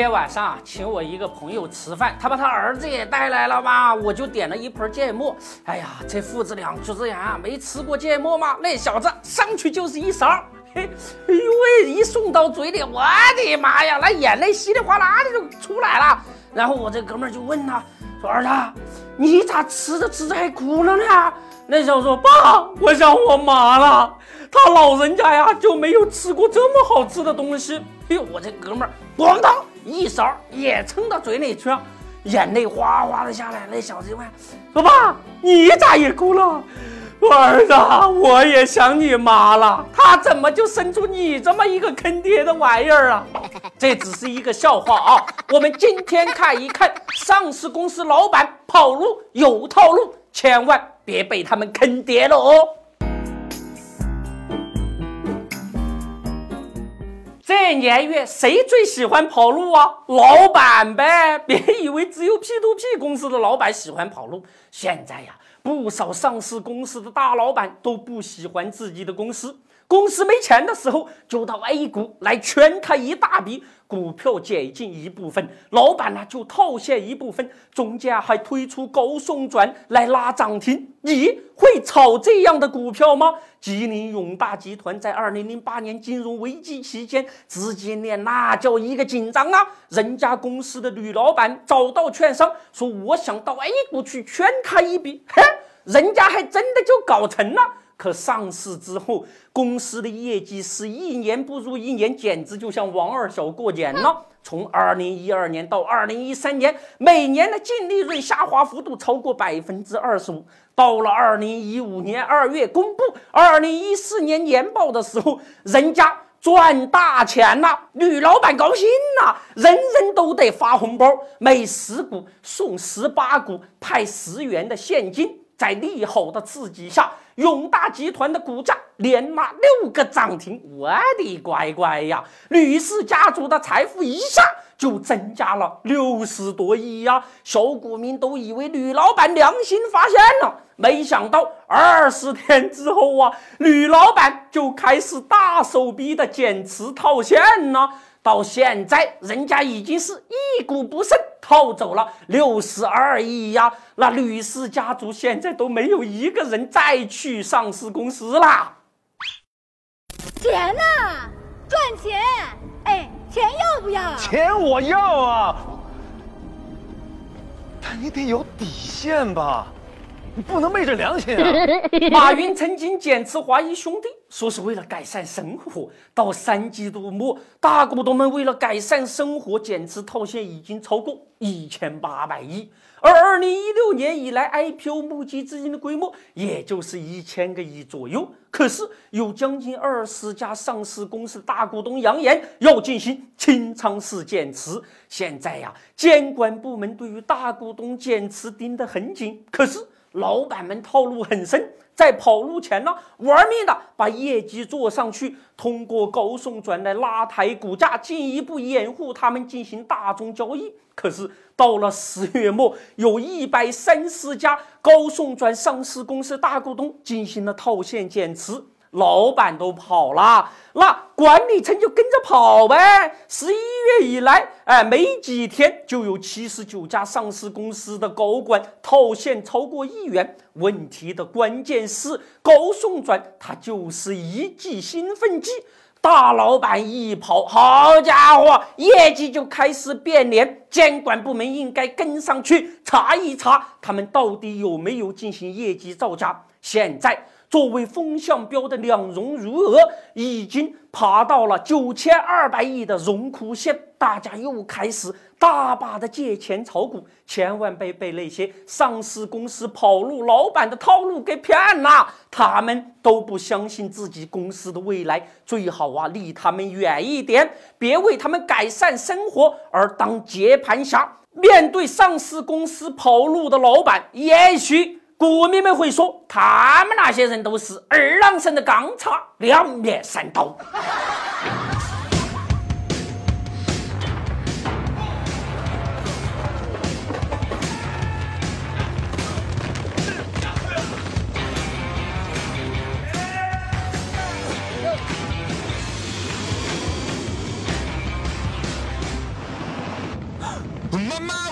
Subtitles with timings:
[0.00, 5.36] 天晚上啊，请我一个朋友吃饭，他把他儿子也带来了嘛，我就点了一盆芥末。
[5.66, 8.56] 哎呀，这父子俩就这样啊，没吃过芥末吗？
[8.62, 10.42] 那小子上去就是一勺，
[10.74, 10.88] 嘿，
[11.28, 11.42] 哎呦
[11.84, 13.02] 喂，一送到嘴里，我
[13.36, 16.18] 的妈呀，那眼泪稀里哗啦的就出来了。
[16.54, 17.82] 然后我这哥们儿就问他，
[18.22, 18.48] 说儿子，
[19.18, 21.04] 你咋吃着吃着还哭了呢？
[21.66, 24.16] 那小子说，爸，我想我妈了，
[24.50, 27.76] 他老人家呀就没有吃过这么好吃的东西。
[28.08, 31.80] 哎呦，我这哥们儿咣当一勺也撑到嘴里去了，
[32.24, 33.66] 眼泪哗哗的下来。
[33.70, 34.26] 那小子就问，
[34.72, 36.62] 说爸，你咋也哭了？
[37.20, 37.74] 我儿子，
[38.18, 43.24] 我也想你妈了，他怎么就生出你这么一个坑爹的玩意儿啊？
[43.78, 45.26] 这只是一个笑话啊！
[45.52, 52.66] 我们今天看一看上市公司老板跑路有套路，千万别被他们坑爹了哦。
[57.62, 59.98] 这年月谁最喜欢跑路啊？
[60.06, 61.38] 老板呗！
[61.40, 65.38] 别以为只有 P to P 公司的老板喜欢跑路，现在呀。
[65.62, 73.64] 不少上市公司的大老板都不喜欢自己的公司，公司没钱的时候就到 A 股来圈他一大笔。
[73.88, 80.94] 股票解禁一部分，老板呢就套现一部分，中间还推出高送转来拉涨停。
[81.00, 83.34] 你会炒这样的股票吗？
[83.60, 89.66] 吉林永大集团在二零零八年金融危机期间，资金链那叫一个紧张啊！
[89.88, 95.42] 人家公司的女老板找到券商说：“我想到 A 股去圈他一笔。”嘿，
[95.82, 97.60] 人家还真的就搞成了。
[98.00, 104.24] 可上市之后，公司的业绩是一年不如一年，简直就像王二小过年了。
[104.42, 110.42] 从二零一二年到二零一三年，每年的净利润下滑幅度超过百分之二十五。
[110.74, 118.88] 到了二零一五年二月公布二零一四年年报的时候，人家赚大钱了，女老板高兴
[119.20, 121.06] 了，人人都得发红包，
[121.38, 125.38] 每十股送十八股，派十元的现金。
[125.60, 129.52] 在利好的刺激下，永大集团的股价连拉
[129.82, 130.58] 六个涨停。
[130.78, 134.42] 我的乖乖呀，吕氏家族的财富一下
[134.78, 137.22] 就增加了六十多亿呀！
[137.44, 147.90] 小股民都以为吕老板良心发现了，没想到二十天之后啊，吕老板就开始大手笔的减持套现了。
[148.22, 150.24] 到现在，人家已经是
[150.58, 151.18] 一股不剩，
[151.50, 153.72] 套走了六十二亿呀！
[153.96, 158.72] 那吕氏家族现在都没有一个人再去上市公司啦。
[160.36, 160.80] 钱呢？
[161.68, 162.20] 赚钱！
[162.84, 164.14] 哎，钱要不要？
[164.14, 165.56] 钱我要啊！
[167.82, 169.66] 但你得有底线吧？
[170.36, 171.52] 你不能昧着良心啊！
[172.12, 175.90] 马云曾经减持华谊兄弟，说是为了改善生活。
[176.14, 182.70] 到三季度末，大股东们为了改善生活，减持套现已经超过一千八百亿。
[183.00, 188.30] 而二零一六年以来，IPO 募集资金的规模也就是一千个亿左右。
[188.50, 194.80] 可是有将近二十家上市公司大股东扬言要进行清仓式减持。
[195.08, 199.44] 现在呀，监管部门对于大股东减持盯得很紧。
[199.50, 199.84] 可是。
[200.12, 210.72] 老板们套路很深，在跑路前呢，玩命的把业绩做上去，通过高送转来拉抬股价，进一步掩护他们进行大宗交易。
[210.94, 218.52] 可是到了十月末，有一百三十家高送转上市公司大股东进行了套现减持。
[218.92, 223.14] 老板都跑了，那管理层就跟着跑呗。
[223.28, 230.36] 十一月以来，哎，没几天就有七十九家上市公司的高管套现超过亿元。
[230.54, 235.50] 问题的关键是高送转，它就是一剂兴奋剂。
[236.00, 240.59] 大老板一跑，好家伙，业绩就开始变脸。
[240.70, 246.44] 监管部门应该跟上去查一查，他们到底有没有进行业绩造假。
[246.62, 247.26] 现在。
[247.50, 249.76] 作为风向标的两融余额
[250.14, 262.06] 已经爬到了九千二百亿的荣枯线，大家又开始大把的借钱炒股，千万别被那些上市公司跑路老板的套路给骗了。
[262.30, 271.10] 他们都不相信自己公司的未来，最好啊离他们远一点，别为他们改善生活而当接盘侠。
[271.32, 274.98] 面对上市公司跑路的老板，也许。
[275.16, 280.56] 股民们会说，他们那些人都是二郎神的钢叉，两面三刀。
[300.92, 301.49] 妈妈